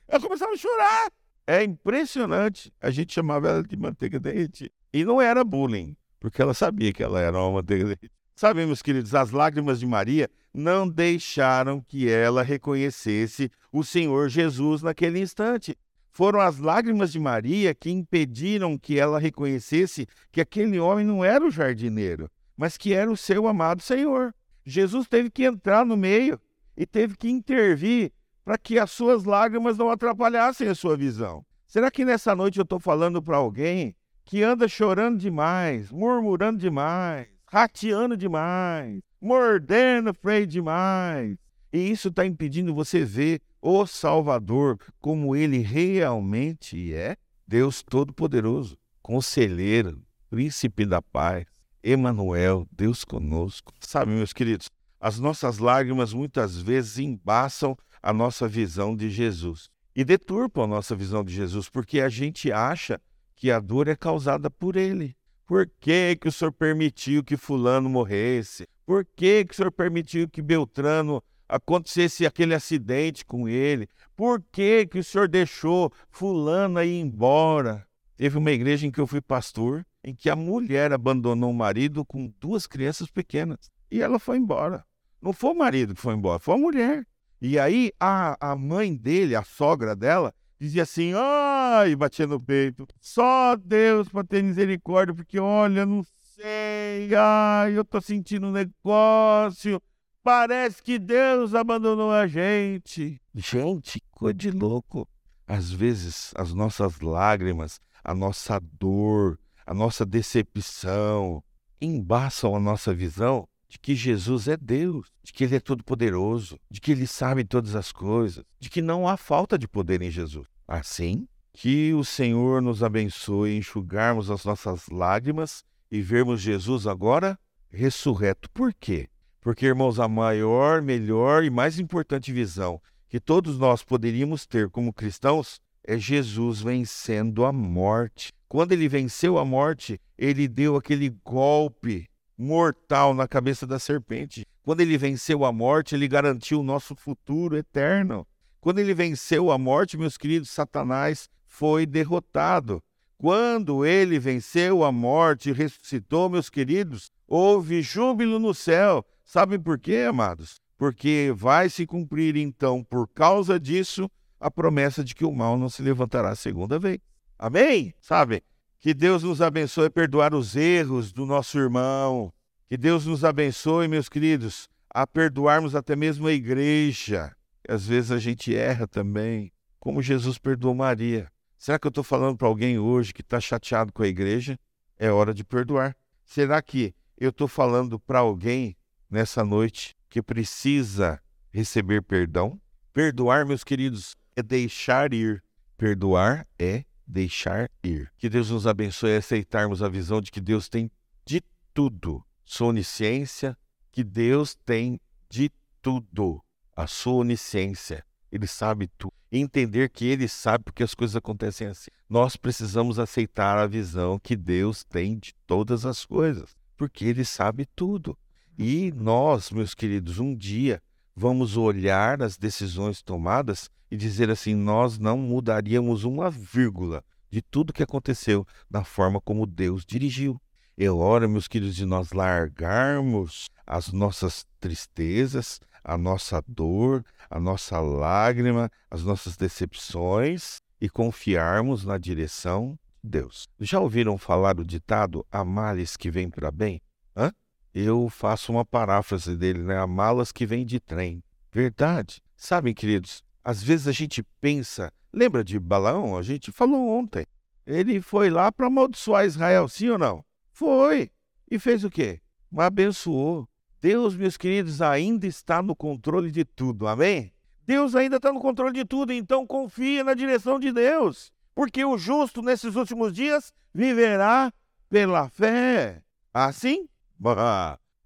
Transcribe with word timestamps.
Ela 0.08 0.20
começava 0.20 0.52
a 0.54 0.58
chorar. 0.58 1.12
É 1.46 1.64
impressionante. 1.64 2.74
A 2.82 2.90
gente 2.90 3.14
chamava 3.14 3.50
ela 3.50 3.64
de 3.64 3.76
manteiga 3.76 4.20
derretida. 4.20 4.72
E 4.94 5.04
não 5.04 5.22
era 5.22 5.44
bullying, 5.44 5.96
porque 6.20 6.42
ela 6.42 6.54
sabia 6.54 6.94
que 6.94 7.04
ela 7.04 7.20
era 7.20 7.38
uma 7.38 7.52
manteiga 7.52 7.84
derretida. 7.84 8.14
Sabe, 8.44 8.66
meus 8.66 8.82
queridos, 8.82 9.16
as 9.16 9.32
lágrimas 9.32 9.80
de 9.80 9.86
Maria 9.86 10.30
não 10.54 10.86
deixaram 10.86 11.80
que 11.80 12.10
ela 12.10 12.44
reconhecesse 12.44 13.50
o 13.72 13.86
Senhor 13.86 14.28
Jesus 14.28 14.82
naquele 14.82 15.22
instante. 15.22 15.78
Foram 16.12 16.42
as 16.42 16.58
lágrimas 16.58 17.14
de 17.14 17.22
Maria 17.22 17.74
que 17.74 17.90
impediram 17.90 18.78
que 18.78 19.00
ela 19.00 19.18
reconhecesse 19.18 20.06
que 20.30 20.42
aquele 20.42 20.78
homem 20.78 21.06
não 21.06 21.24
era 21.24 21.48
o 21.48 21.50
jardineiro, 21.50 22.30
mas 22.58 22.76
que 22.76 22.94
era 22.94 23.10
o 23.10 23.16
seu 23.16 23.48
amado 23.48 23.82
Senhor. 23.82 24.36
Jesus 24.66 25.08
teve 25.08 25.30
que 25.30 25.46
entrar 25.46 25.86
no 25.86 25.96
meio 25.96 26.38
e 26.76 26.86
teve 26.86 27.16
que 27.16 27.30
intervir 27.30 28.12
para 28.44 28.58
que 28.58 28.78
as 28.78 28.92
suas 28.92 29.24
lágrimas 29.24 29.78
não 29.78 29.90
atrapalhassem 29.90 30.68
a 30.68 30.76
sua 30.76 30.98
visão. 30.98 31.46
Será 31.66 31.90
que 31.90 32.04
nessa 32.04 32.36
noite 32.36 32.60
eu 32.60 32.64
estou 32.64 32.78
falando 32.78 33.24
para 33.24 33.38
alguém 33.38 33.96
que 34.26 34.44
anda 34.44 34.68
chorando 34.68 35.18
demais, 35.18 35.90
murmurando 35.94 36.60
demais, 36.60 37.33
rateando 37.54 38.18
demais, 38.18 39.00
mordendo 39.22 40.12
freio 40.12 40.48
demais. 40.48 41.38
E 41.72 41.78
isso 41.78 42.08
está 42.08 42.26
impedindo 42.26 42.74
você 42.74 43.06
ver 43.06 43.42
o 43.62 43.86
Salvador 43.86 44.80
como 45.00 45.36
ele 45.36 45.60
realmente 45.60 46.92
é. 46.96 47.16
Deus 47.48 47.84
Todo-Poderoso, 47.84 48.76
Conselheiro, 49.04 50.02
Príncipe 50.32 50.84
da 50.84 51.00
Paz, 51.00 51.46
Emanuel, 51.84 52.68
Deus 52.72 53.06
conosco. 53.06 53.72
Sabe, 53.80 54.10
meus 54.10 54.34
queridos, 54.34 54.72
as 55.00 55.20
nossas 55.20 55.60
lágrimas 55.60 56.12
muitas 56.12 56.60
vezes 56.60 56.98
embaçam 56.98 57.78
a 58.02 58.12
nossa 58.12 58.48
visão 58.48 58.96
de 58.96 59.12
Jesus 59.12 59.70
e 59.96 60.04
deturpam 60.04 60.64
a 60.64 60.68
nossa 60.68 60.96
visão 60.96 61.24
de 61.24 61.32
Jesus, 61.32 61.70
porque 61.70 62.02
a 62.02 62.10
gente 62.10 62.52
acha 62.52 63.00
que 63.36 63.52
a 63.52 63.60
dor 63.60 63.88
é 63.88 63.96
causada 63.96 64.50
por 64.50 64.76
ele. 64.76 65.16
Por 65.46 65.70
que, 65.80 66.16
que 66.16 66.28
o 66.28 66.32
senhor 66.32 66.52
permitiu 66.52 67.24
que 67.24 67.36
fulano 67.36 67.90
morresse? 67.90 68.68
Por 68.86 69.06
que, 69.06 69.46
que 69.46 69.54
o 69.54 69.56
senhor 69.56 69.72
permitiu 69.72 70.28
que 70.30 70.42
Beltrano 70.42 71.24
acontecesse 71.48 72.26
aquele 72.26 72.56
acidente 72.56 73.26
com 73.26 73.48
ele? 73.48 73.88
Por 74.16 74.42
que, 74.52 74.86
que 74.86 75.00
o 75.00 75.04
senhor 75.04 75.28
deixou 75.28 75.92
fulana 76.10 76.86
ir 76.86 77.00
embora? 77.00 77.86
Teve 78.16 78.38
uma 78.38 78.52
igreja 78.52 78.88
em 78.88 78.92
que 78.92 79.00
eu 79.00 79.08
fui 79.08 79.22
pastor, 79.22 79.86
em 80.04 80.16
que 80.16 80.30
a 80.30 80.36
mulher 80.36 80.94
abandonou 80.94 81.52
o 81.52 81.54
marido 81.54 82.06
com 82.06 82.32
duas 82.40 82.66
crianças 82.66 83.10
pequenas. 83.10 83.72
E 83.92 84.02
ela 84.02 84.20
foi 84.20 84.38
embora. 84.38 84.86
Não 85.22 85.34
foi 85.34 85.52
o 85.52 85.58
marido 85.58 85.94
que 85.96 86.02
foi 86.02 86.14
embora, 86.16 86.40
foi 86.40 86.56
a 86.56 86.58
mulher. 86.58 87.06
E 87.42 87.60
aí 87.60 87.92
a, 88.00 88.52
a 88.52 88.56
mãe 88.56 88.96
dele, 88.96 89.36
a 89.36 89.44
sogra 89.44 89.96
dela, 89.96 90.34
dizia 90.64 90.84
assim: 90.84 91.12
ai, 91.14 91.94
batia 91.96 92.26
no 92.26 92.40
peito, 92.40 92.88
só 93.02 93.56
Deus 93.58 94.08
para 94.08 94.24
ter 94.24 94.42
misericórdia, 94.42 95.14
porque 95.14 95.38
olha, 95.38 95.86
não 95.86 96.06
sei, 96.22 97.14
ai, 97.14 97.78
eu 97.78 97.84
tô 97.84 98.00
sentindo 98.00 98.48
um 98.48 98.52
negócio, 98.52 99.82
parece 100.24 100.82
que 100.82 100.98
Deus 100.98 101.54
abandonou 101.54 102.12
a 102.12 102.26
gente. 102.28 103.22
Gente, 103.36 104.02
coisa 104.12 104.34
de 104.34 104.52
louco. 104.52 105.08
Às 105.46 105.70
vezes 105.70 106.32
as 106.36 106.54
nossas 106.54 107.02
lágrimas, 107.02 107.82
a 108.02 108.16
nossa 108.16 108.58
dor, 108.80 109.38
a 109.66 109.74
nossa 109.74 110.06
decepção 110.06 111.44
embaçam 111.82 112.56
a 112.56 112.60
nossa 112.60 112.94
visão 112.94 113.46
de 113.68 113.78
que 113.78 113.96
Jesus 113.96 114.48
é 114.48 114.56
Deus, 114.56 115.08
de 115.22 115.34
que 115.34 115.44
Ele 115.44 115.56
é 115.56 115.60
todo-poderoso, 115.60 116.58
de 116.70 116.80
que 116.80 116.92
Ele 116.92 117.06
sabe 117.06 117.44
todas 117.44 117.76
as 117.76 117.92
coisas, 117.92 118.46
de 118.60 118.70
que 118.70 118.82
não 118.82 119.08
há 119.08 119.18
falta 119.18 119.58
de 119.58 119.68
poder 119.68 120.02
em 120.02 120.12
Jesus. 120.12 120.53
Assim, 120.68 121.28
que 121.54 121.94
o 121.94 122.04
Senhor 122.04 122.62
nos 122.62 122.84
abençoe 122.84 123.58
enxugarmos 123.58 124.32
as 124.32 124.44
nossas 124.44 124.88
lágrimas 124.90 125.64
e 125.92 126.02
vermos 126.02 126.42
Jesus 126.42 126.88
agora 126.88 127.38
ressurreto. 127.70 128.50
Por 128.52 128.74
quê? 128.74 129.08
Porque, 129.40 129.66
irmãos, 129.66 130.00
a 130.00 130.08
maior, 130.08 130.82
melhor 130.82 131.44
e 131.44 131.50
mais 131.50 131.80
importante 131.80 132.32
visão 132.32 132.82
que 133.14 133.20
todos 133.20 133.60
nós 133.60 133.84
poderíamos 133.84 134.44
ter 134.48 134.72
como 134.72 134.92
cristãos 134.92 135.62
é 135.84 136.00
Jesus 136.00 136.62
vencendo 136.62 137.46
a 137.46 137.54
morte. 137.54 138.34
Quando 138.48 138.72
ele 138.72 138.88
venceu 138.88 139.38
a 139.38 139.46
morte, 139.46 140.02
ele 140.18 140.48
deu 140.48 140.76
aquele 140.76 141.10
golpe 141.24 142.10
mortal 142.36 143.14
na 143.14 143.28
cabeça 143.28 143.68
da 143.68 143.78
serpente. 143.78 144.48
Quando 144.64 144.82
ele 144.82 144.98
venceu 144.98 145.46
a 145.46 145.52
morte, 145.52 145.94
ele 145.94 146.08
garantiu 146.08 146.62
o 146.62 146.64
nosso 146.64 146.96
futuro 146.96 147.56
eterno. 147.56 148.26
Quando 148.64 148.80
ele 148.80 148.94
venceu 148.94 149.52
a 149.52 149.58
morte, 149.58 149.98
meus 149.98 150.16
queridos, 150.16 150.50
Satanás 150.50 151.30
foi 151.44 151.86
derrotado. 151.86 152.82
Quando 153.18 153.86
ele 153.86 154.18
venceu 154.18 154.86
a 154.86 154.92
morte 154.92 155.50
e 155.50 155.52
ressuscitou, 155.52 156.30
meus 156.30 156.50
queridos, 156.50 157.12
houve 157.28 157.82
júbilo 157.82 158.40
no 158.40 158.54
céu. 158.54 159.06
Sabem 159.26 159.60
por 159.60 159.78
quê, 159.78 160.06
amados? 160.08 160.62
Porque 160.78 161.34
vai 161.36 161.70
se 161.70 161.86
cumprir 161.86 162.38
então, 162.38 162.82
por 162.86 163.06
causa 163.10 163.60
disso, 163.60 164.10
a 164.40 164.50
promessa 164.50 165.04
de 165.04 165.14
que 165.14 165.26
o 165.26 165.34
mal 165.34 165.58
não 165.58 165.68
se 165.68 165.82
levantará 165.82 166.30
a 166.30 166.36
segunda 166.36 166.80
vez. 166.80 167.00
Amém? 167.38 167.94
Sabe? 168.00 168.42
Que 168.80 168.94
Deus 168.94 169.24
nos 169.24 169.42
abençoe 169.42 169.88
a 169.88 169.92
perdoar 169.92 170.34
os 170.34 170.56
erros 170.56 171.12
do 171.12 171.26
nosso 171.26 171.60
irmão. 171.60 172.32
Que 172.70 172.78
Deus 172.78 173.06
nos 173.06 173.26
abençoe, 173.26 173.90
meus 173.90 174.08
queridos, 174.08 174.70
a 174.90 175.06
perdoarmos 175.06 175.76
até 175.76 175.98
mesmo 175.98 176.28
a 176.28 176.32
igreja 176.32 177.36
às 177.68 177.88
vezes 177.88 178.12
a 178.12 178.20
gente 178.20 178.56
erra 178.56 178.88
também, 178.88 179.52
como 179.80 180.02
Jesus 180.02 180.38
perdoou 180.38 180.76
Maria. 180.76 181.32
Será 181.58 181.80
que 181.80 181.88
eu 181.88 181.90
estou 181.90 182.04
falando 182.04 182.38
para 182.38 182.48
alguém 182.48 182.78
hoje 182.78 183.14
que 183.14 183.22
está 183.22 183.40
chateado 183.40 183.92
com 183.94 184.04
a 184.04 184.08
igreja? 184.08 184.60
É 184.98 185.10
hora 185.10 185.34
de 185.34 185.44
perdoar. 185.44 185.96
Será 186.26 186.62
que 186.62 186.94
eu 187.18 187.30
estou 187.30 187.48
falando 187.48 188.00
para 188.00 188.20
alguém 188.20 188.76
nessa 189.10 189.44
noite 189.44 189.96
que 190.10 190.22
precisa 190.22 191.22
receber 191.52 192.02
perdão? 192.02 192.60
Perdoar, 192.94 193.46
meus 193.46 193.64
queridos, 193.64 194.16
é 194.36 194.44
deixar 194.44 195.14
ir. 195.14 195.44
Perdoar 195.78 196.48
é 196.60 196.84
deixar 197.08 197.70
ir. 197.84 198.12
Que 198.18 198.30
Deus 198.30 198.50
nos 198.50 198.68
abençoe 198.68 199.16
a 199.16 199.20
aceitarmos 199.20 199.82
a 199.82 199.90
visão 199.90 200.22
de 200.22 200.32
que 200.32 200.42
Deus 200.42 200.68
tem 200.68 200.92
de 201.26 201.42
tudo. 201.74 202.24
Sua 202.44 202.68
onisciência, 202.68 203.58
que 203.92 204.04
Deus 204.04 204.56
tem 204.66 205.00
de 205.30 205.50
tudo 205.82 206.44
a 206.76 206.88
sua 206.88 207.14
onisciência. 207.14 208.04
Ele 208.32 208.48
sabe 208.48 208.88
tudo. 208.98 209.14
Entender 209.32 209.90
que 209.90 210.06
ele 210.06 210.28
sabe 210.28 210.66
porque 210.66 210.84
as 210.84 210.94
coisas 210.94 211.16
acontecem 211.16 211.68
assim. 211.68 211.90
Nós 212.10 212.36
precisamos 212.36 213.00
aceitar 213.00 213.58
a 213.58 213.68
visão 213.68 214.20
que 214.20 214.36
Deus 214.36 214.84
tem 214.84 215.18
de 215.18 215.34
todas 215.48 215.86
as 215.86 216.06
coisas, 216.06 216.56
porque 216.78 217.06
ele 217.06 217.26
sabe 217.26 217.68
tudo. 217.76 218.18
E 218.58 218.92
nós, 218.96 219.52
meus 219.52 219.74
queridos, 219.74 220.20
um 220.20 220.36
dia 220.36 220.82
vamos 221.16 221.58
olhar 221.58 222.22
as 222.22 222.38
decisões 222.38 223.02
tomadas 223.02 223.70
e 223.90 223.98
dizer 223.98 224.30
assim: 224.30 224.56
nós 224.56 224.98
não 224.98 225.18
mudaríamos 225.18 226.04
uma 226.04 226.30
vírgula 226.30 227.04
de 227.30 227.42
tudo 227.42 227.74
que 227.74 227.82
aconteceu 227.84 228.46
na 228.70 228.84
forma 228.84 229.20
como 229.20 229.46
Deus 229.46 229.84
dirigiu. 229.86 230.40
É 230.78 230.90
hora, 230.90 231.28
meus 231.28 231.48
queridos, 231.48 231.76
de 231.76 231.86
nós 231.86 232.12
largarmos 232.12 233.48
as 233.66 233.92
nossas 233.92 234.46
tristezas, 234.60 235.60
a 235.84 235.98
nossa 235.98 236.44
dor, 236.48 237.04
a 237.30 237.40
nossa 237.40 237.80
lágrima, 237.80 238.72
as 238.90 239.04
nossas 239.04 239.36
decepções 239.36 240.58
e 240.80 240.90
confiarmos 240.90 241.84
na 241.84 241.98
direção 241.98 242.78
de 243.04 243.10
Deus. 243.10 243.48
Já 243.60 243.80
ouviram 243.80 244.18
falar 244.18 244.60
o 244.60 244.66
ditado 244.66 245.26
há 245.32 245.44
males 245.44 245.98
que 245.98 246.10
vêm 246.10 246.30
para 246.30 246.50
bem? 246.52 246.82
Hã? 247.16 247.32
Eu 247.74 248.08
faço 248.10 248.52
uma 248.52 248.64
paráfrase 248.64 249.36
dele, 249.36 249.62
né? 249.64 249.78
Há 249.78 249.86
malas 249.86 250.32
que 250.32 250.46
vêm 250.46 250.66
de 250.66 250.80
trem. 250.80 251.22
Verdade. 251.52 252.22
Sabem, 252.36 252.74
queridos, 252.74 253.24
às 253.44 253.62
vezes 253.62 253.88
a 253.88 253.92
gente 253.92 254.24
pensa, 254.40 254.92
lembra 255.12 255.44
de 255.44 255.60
Balaão? 255.60 256.18
A 256.18 256.22
gente 256.22 256.52
falou 256.52 256.90
ontem. 256.90 257.26
Ele 257.66 258.02
foi 258.02 258.30
lá 258.30 258.52
para 258.52 258.68
amaldiçoar 258.68 259.26
Israel, 259.26 259.68
sim 259.68 259.90
ou 259.90 259.98
não? 259.98 260.24
Foi. 260.52 261.10
E 261.50 261.60
fez 261.60 261.84
o 261.84 261.90
quê? 261.90 262.22
Abençoou. 262.56 263.48
Deus, 263.84 264.16
meus 264.16 264.38
queridos, 264.38 264.82
ainda 264.82 265.28
está 265.28 265.62
no 265.62 265.76
controle 265.76 266.32
de 266.32 266.46
tudo, 266.46 266.88
amém? 266.88 267.34
Deus 267.68 267.94
ainda 267.96 268.16
está 268.16 268.32
no 268.32 268.40
controle 268.40 268.72
de 268.72 268.86
tudo, 268.86 269.12
então 269.12 269.46
confia 269.46 270.06
na 270.06 270.14
direção 270.14 270.58
de 270.58 270.72
Deus, 270.72 271.34
porque 271.54 271.84
o 271.84 271.98
justo 271.98 272.42
nesses 272.42 272.78
últimos 272.78 273.14
dias 273.14 273.52
viverá 273.74 274.54
pela 274.90 275.28
fé. 275.28 276.02
Assim? 276.34 276.88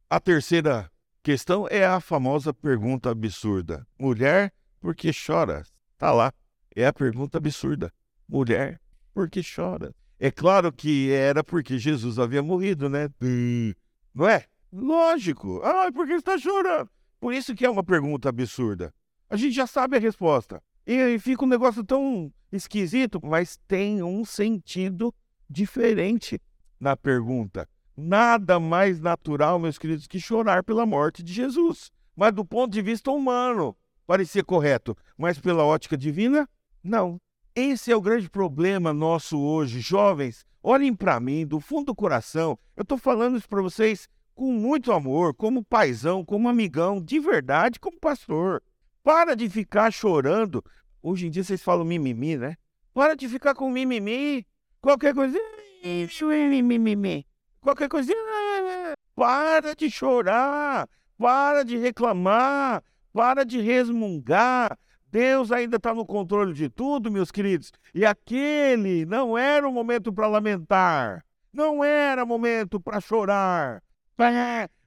A 0.09 0.19
terceira 0.19 0.91
questão 1.21 1.67
é 1.69 1.85
a 1.85 1.99
famosa 1.99 2.51
pergunta 2.51 3.11
absurda: 3.11 3.85
Mulher, 3.99 4.51
por 4.81 4.95
que 4.95 5.13
choras? 5.13 5.71
Tá 5.95 6.11
lá. 6.11 6.33
É 6.75 6.87
a 6.87 6.93
pergunta 6.93 7.37
absurda. 7.37 7.93
Mulher, 8.27 8.81
por 9.13 9.29
que 9.29 9.43
choras? 9.43 9.93
É 10.19 10.31
claro 10.31 10.73
que 10.73 11.11
era 11.11 11.43
porque 11.43 11.77
Jesus 11.77 12.17
havia 12.17 12.41
morrido, 12.41 12.89
né? 12.89 13.09
Não 14.11 14.27
é? 14.27 14.43
Lógico. 14.71 15.61
Ah, 15.63 15.91
por 15.91 16.05
que 16.05 16.13
você 16.13 16.19
está 16.19 16.37
chorando? 16.37 16.89
Por 17.19 17.33
isso 17.33 17.55
que 17.55 17.65
é 17.65 17.69
uma 17.69 17.83
pergunta 17.83 18.29
absurda. 18.29 18.93
A 19.29 19.35
gente 19.35 19.53
já 19.53 19.67
sabe 19.67 19.97
a 19.97 19.99
resposta. 19.99 20.61
E 20.85 21.19
fica 21.19 21.43
um 21.43 21.47
negócio 21.47 21.83
tão 21.83 22.31
esquisito, 22.51 23.19
mas 23.23 23.57
tem 23.67 24.01
um 24.01 24.23
sentido 24.23 25.13
diferente 25.49 26.39
na 26.79 26.95
pergunta. 26.95 27.67
Nada 27.95 28.59
mais 28.59 29.01
natural, 29.01 29.59
meus 29.59 29.77
queridos, 29.77 30.07
que 30.07 30.19
chorar 30.19 30.63
pela 30.63 30.85
morte 30.85 31.23
de 31.23 31.33
Jesus. 31.33 31.91
Mas 32.15 32.33
do 32.33 32.45
ponto 32.45 32.71
de 32.71 32.81
vista 32.81 33.11
humano, 33.11 33.75
parecia 34.05 34.43
correto. 34.43 34.95
Mas 35.17 35.39
pela 35.39 35.65
ótica 35.65 35.97
divina, 35.97 36.47
não. 36.83 37.19
Esse 37.55 37.91
é 37.91 37.95
o 37.95 38.01
grande 38.01 38.29
problema 38.29 38.93
nosso 38.93 39.39
hoje. 39.39 39.79
Jovens, 39.79 40.45
olhem 40.61 40.93
para 40.93 41.19
mim 41.19 41.45
do 41.45 41.59
fundo 41.59 41.87
do 41.87 41.95
coração. 41.95 42.57
Eu 42.75 42.83
estou 42.83 42.97
falando 42.97 43.37
isso 43.37 43.49
para 43.49 43.61
vocês 43.61 44.07
com 44.37 44.53
muito 44.53 44.91
amor, 44.91 45.33
como 45.33 45.65
paizão, 45.65 46.23
como 46.23 46.47
amigão, 46.47 47.01
de 47.01 47.19
verdade, 47.19 47.79
como 47.79 47.99
pastor. 47.99 48.61
Para 49.03 49.35
de 49.35 49.49
ficar 49.49 49.91
chorando. 49.91 50.63
Hoje 51.01 51.25
em 51.25 51.31
dia 51.31 51.43
vocês 51.43 51.63
falam 51.63 51.83
mimimi, 51.83 52.37
né? 52.37 52.55
Para 52.93 53.15
de 53.15 53.27
ficar 53.27 53.55
com 53.55 53.67
mimimi. 53.71 54.45
Qualquer 54.79 55.15
coisa. 55.15 55.39
Qualquer 57.59 57.89
coisa. 57.89 58.13
Para 59.15 59.75
de 59.75 59.89
chorar. 59.89 60.87
Para 61.17 61.63
de 61.63 61.77
reclamar. 61.77 62.83
Para 63.11 63.43
de 63.43 63.59
resmungar. 63.59 64.77
Deus 65.09 65.51
ainda 65.51 65.77
está 65.77 65.95
no 65.95 66.05
controle 66.05 66.53
de 66.53 66.69
tudo, 66.69 67.09
meus 67.09 67.31
queridos. 67.31 67.71
E 67.91 68.05
aquele 68.05 69.03
não 69.03 69.35
era 69.35 69.67
o 69.67 69.71
momento 69.71 70.13
para 70.13 70.27
lamentar. 70.27 71.25
Não 71.51 71.83
era 71.83 72.23
momento 72.23 72.79
para 72.79 73.01
chorar. 73.01 73.81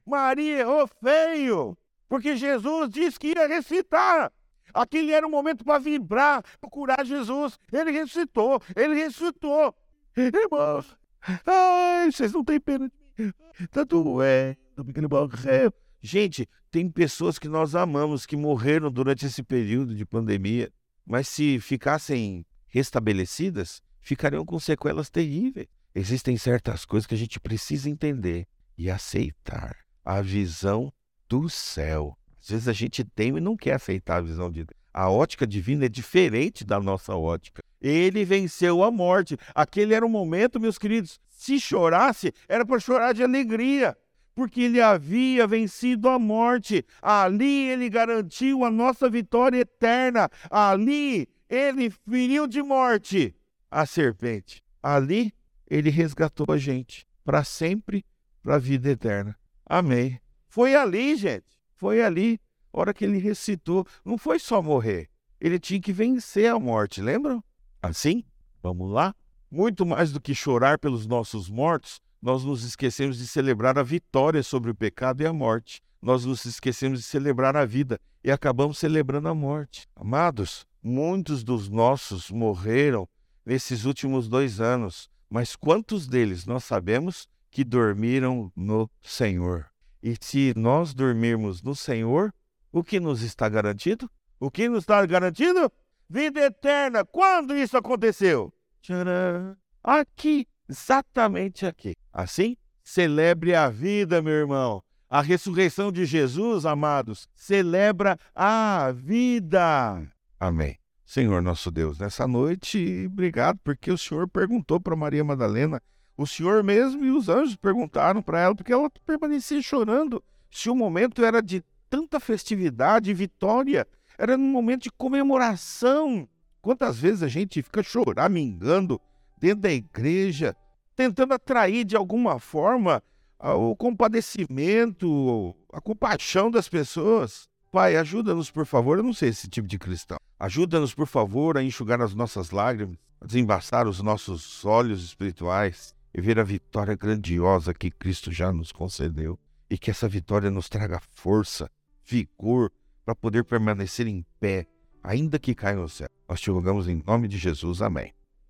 Maria 0.05 0.59
errou 0.59 0.87
feio, 0.87 1.77
porque 2.09 2.35
Jesus 2.35 2.89
disse 2.89 3.19
que 3.19 3.27
ia 3.27 3.47
ressuscitar. 3.47 4.31
Aquele 4.73 5.11
era 5.11 5.27
o 5.27 5.29
momento 5.29 5.63
para 5.63 5.79
vibrar, 5.79 6.43
procurar 6.59 7.05
Jesus. 7.05 7.59
Ele 7.71 7.91
ressuscitou, 7.91 8.61
ele 8.75 8.95
ressuscitou. 8.95 9.75
Irmãos, 10.15 10.97
Ai, 11.45 12.11
vocês 12.11 12.33
não 12.33 12.43
têm 12.43 12.59
pena 12.59 12.89
de 12.89 13.23
mim. 13.23 13.33
Tá 13.69 13.83
doendo, 13.83 14.57
porque 14.75 14.99
ele 14.99 15.07
morreu. 15.07 15.73
Gente, 16.01 16.49
tem 16.71 16.89
pessoas 16.89 17.37
que 17.37 17.47
nós 17.47 17.75
amamos 17.75 18.25
que 18.25 18.35
morreram 18.35 18.91
durante 18.91 19.25
esse 19.25 19.43
período 19.43 19.93
de 19.93 20.05
pandemia, 20.05 20.71
mas 21.05 21.27
se 21.27 21.59
ficassem 21.59 22.45
restabelecidas, 22.67 23.81
ficariam 23.99 24.43
com 24.43 24.59
sequelas 24.59 25.09
terríveis. 25.09 25.67
Existem 25.93 26.37
certas 26.37 26.85
coisas 26.85 27.05
que 27.05 27.13
a 27.13 27.17
gente 27.17 27.39
precisa 27.39 27.89
entender 27.89 28.47
e 28.81 28.89
aceitar. 28.89 29.77
A 30.03 30.21
visão 30.21 30.91
do 31.29 31.47
céu. 31.47 32.17
Às 32.41 32.49
vezes 32.49 32.67
a 32.67 32.73
gente 32.73 33.03
tem 33.03 33.37
e 33.37 33.39
não 33.39 33.55
quer 33.55 33.75
aceitar 33.75 34.17
a 34.17 34.21
visão 34.21 34.49
de 34.49 34.65
Deus. 34.65 34.81
A 34.91 35.09
ótica 35.09 35.45
divina 35.45 35.85
é 35.85 35.89
diferente 35.89 36.65
da 36.65 36.79
nossa 36.79 37.15
ótica. 37.15 37.61
Ele 37.79 38.25
venceu 38.25 38.83
a 38.83 38.89
morte. 38.89 39.37
Aquele 39.53 39.93
era 39.93 40.03
o 40.03 40.09
momento, 40.09 40.59
meus 40.59 40.79
queridos. 40.79 41.19
Se 41.29 41.59
chorasse, 41.59 42.33
era 42.49 42.65
para 42.65 42.79
chorar 42.79 43.13
de 43.13 43.23
alegria, 43.23 43.95
porque 44.33 44.61
ele 44.61 44.81
havia 44.81 45.45
vencido 45.45 46.09
a 46.09 46.17
morte. 46.17 46.83
Ali 47.01 47.69
ele 47.69 47.87
garantiu 47.87 48.65
a 48.65 48.71
nossa 48.71 49.07
vitória 49.07 49.59
eterna. 49.59 50.27
Ali 50.49 51.29
ele 51.47 51.91
feriu 52.09 52.47
de 52.47 52.63
morte 52.63 53.35
a 53.69 53.85
serpente. 53.85 54.63
Ali 54.81 55.31
ele 55.69 55.91
resgatou 55.91 56.47
a 56.49 56.57
gente 56.57 57.05
para 57.23 57.43
sempre, 57.43 58.03
para 58.41 58.55
a 58.55 58.59
vida 58.59 58.89
eterna. 58.89 59.35
Amém. 59.65 60.19
Foi 60.47 60.75
ali, 60.75 61.15
gente. 61.15 61.45
Foi 61.75 62.01
ali 62.01 62.39
a 62.73 62.79
hora 62.79 62.93
que 62.93 63.03
ele 63.03 63.17
recitou, 63.17 63.85
não 64.05 64.17
foi 64.17 64.39
só 64.39 64.61
morrer, 64.61 65.09
ele 65.39 65.59
tinha 65.59 65.81
que 65.81 65.91
vencer 65.91 66.49
a 66.49 66.59
morte, 66.59 67.01
lembram? 67.01 67.43
Assim, 67.81 68.23
vamos 68.61 68.91
lá? 68.91 69.13
Muito 69.49 69.85
mais 69.85 70.11
do 70.11 70.21
que 70.21 70.33
chorar 70.33 70.79
pelos 70.79 71.05
nossos 71.05 71.49
mortos, 71.49 71.99
nós 72.21 72.43
nos 72.43 72.63
esquecemos 72.63 73.17
de 73.17 73.27
celebrar 73.27 73.77
a 73.77 73.83
vitória 73.83 74.41
sobre 74.43 74.71
o 74.71 74.75
pecado 74.75 75.21
e 75.21 75.25
a 75.25 75.33
morte. 75.33 75.81
Nós 76.01 76.23
nos 76.23 76.45
esquecemos 76.45 76.99
de 76.99 77.05
celebrar 77.05 77.57
a 77.57 77.65
vida 77.65 77.99
e 78.23 78.31
acabamos 78.31 78.77
celebrando 78.77 79.27
a 79.27 79.35
morte. 79.35 79.87
Amados, 79.95 80.65
muitos 80.81 81.43
dos 81.43 81.67
nossos 81.67 82.29
morreram 82.29 83.09
nesses 83.45 83.85
últimos 83.85 84.29
dois 84.29 84.61
anos, 84.61 85.09
mas 85.29 85.55
quantos 85.55 86.07
deles 86.07 86.45
nós 86.45 86.63
sabemos 86.63 87.27
que 87.51 87.63
dormiram 87.63 88.51
no 88.55 88.89
Senhor? 89.01 89.67
E 90.01 90.15
se 90.19 90.53
nós 90.55 90.93
dormirmos 90.93 91.61
no 91.61 91.75
Senhor, 91.75 92.33
o 92.71 92.83
que 92.83 92.99
nos 92.99 93.21
está 93.21 93.47
garantido? 93.47 94.09
O 94.39 94.49
que 94.49 94.67
nos 94.67 94.79
está 94.83 95.05
garantido? 95.05 95.71
Vida 96.09 96.39
eterna. 96.39 97.05
Quando 97.05 97.55
isso 97.55 97.77
aconteceu? 97.77 98.51
Tcharam. 98.81 99.55
Aqui, 99.83 100.47
exatamente 100.67 101.65
aqui. 101.65 101.95
Assim, 102.11 102.57
celebre 102.83 103.53
a 103.53 103.69
vida, 103.69 104.21
meu 104.21 104.33
irmão. 104.33 104.83
A 105.09 105.21
ressurreição 105.21 105.91
de 105.91 106.05
Jesus, 106.05 106.65
amados, 106.65 107.27
celebra 107.35 108.17
a 108.33 108.91
vida. 108.95 110.07
Amém. 110.39 110.77
Senhor 111.05 111.41
nosso 111.41 111.69
Deus, 111.69 111.99
nessa 111.99 112.25
noite, 112.25 113.05
obrigado 113.05 113.59
porque 113.65 113.91
o 113.91 113.97
Senhor 113.97 114.29
perguntou 114.29 114.79
para 114.79 114.95
Maria 114.95 115.25
Madalena, 115.25 115.81
o 116.21 116.27
Senhor 116.27 116.63
mesmo 116.63 117.03
e 117.03 117.11
os 117.11 117.29
anjos 117.29 117.55
perguntaram 117.55 118.21
para 118.21 118.39
ela, 118.39 118.55
porque 118.55 118.73
ela 118.73 118.89
permanecia 119.05 119.61
chorando. 119.61 120.23
Se 120.49 120.69
o 120.69 120.75
momento 120.75 121.23
era 121.23 121.41
de 121.41 121.63
tanta 121.91 122.21
festividade 122.21 123.11
e 123.11 123.13
vitória. 123.13 123.85
Era 124.17 124.37
num 124.37 124.49
momento 124.49 124.83
de 124.83 124.91
comemoração. 124.91 126.27
Quantas 126.61 126.97
vezes 126.97 127.21
a 127.21 127.27
gente 127.27 127.61
fica 127.61 127.83
choramingando 127.83 128.99
dentro 129.37 129.61
da 129.63 129.71
igreja, 129.71 130.55
tentando 130.95 131.33
atrair 131.33 131.83
de 131.83 131.97
alguma 131.97 132.39
forma 132.39 133.03
o 133.37 133.75
compadecimento, 133.75 135.53
a 135.73 135.81
compaixão 135.81 136.49
das 136.49 136.69
pessoas. 136.69 137.49
Pai, 137.71 137.97
ajuda-nos, 137.97 138.49
por 138.49 138.65
favor. 138.65 138.97
Eu 138.97 139.03
não 139.03 139.13
sei 139.13 139.29
esse 139.29 139.49
tipo 139.49 139.67
de 139.67 139.77
cristão. 139.77 140.17
Ajuda-nos, 140.39 140.93
por 140.93 141.07
favor, 141.07 141.57
a 141.57 141.63
enxugar 141.63 142.01
as 142.01 142.13
nossas 142.13 142.51
lágrimas, 142.51 142.97
a 143.19 143.25
desembaçar 143.25 143.87
os 143.87 144.01
nossos 144.01 144.63
olhos 144.63 145.03
espirituais 145.03 145.93
e 146.13 146.21
ver 146.21 146.39
a 146.39 146.43
vitória 146.43 146.95
grandiosa 146.95 147.73
que 147.73 147.89
Cristo 147.89 148.31
já 148.31 148.51
nos 148.51 148.71
concedeu. 148.71 149.39
E 149.69 149.77
que 149.77 149.89
essa 149.89 150.07
vitória 150.07 150.51
nos 150.51 150.67
traga 150.67 150.99
força, 151.11 151.69
vigor 152.05 152.71
para 153.05 153.15
poder 153.15 153.45
permanecer 153.45 154.07
em 154.07 154.25
pé, 154.39 154.67
ainda 155.01 155.39
que 155.39 155.55
caia 155.55 155.77
no 155.77 155.87
céu. 155.87 156.09
Nós 156.27 156.41
te 156.41 156.49
rogamos 156.49 156.87
em 156.87 157.01
nome 157.05 157.27
de 157.27 157.37
Jesus. 157.37 157.81
Amém. 157.81 158.13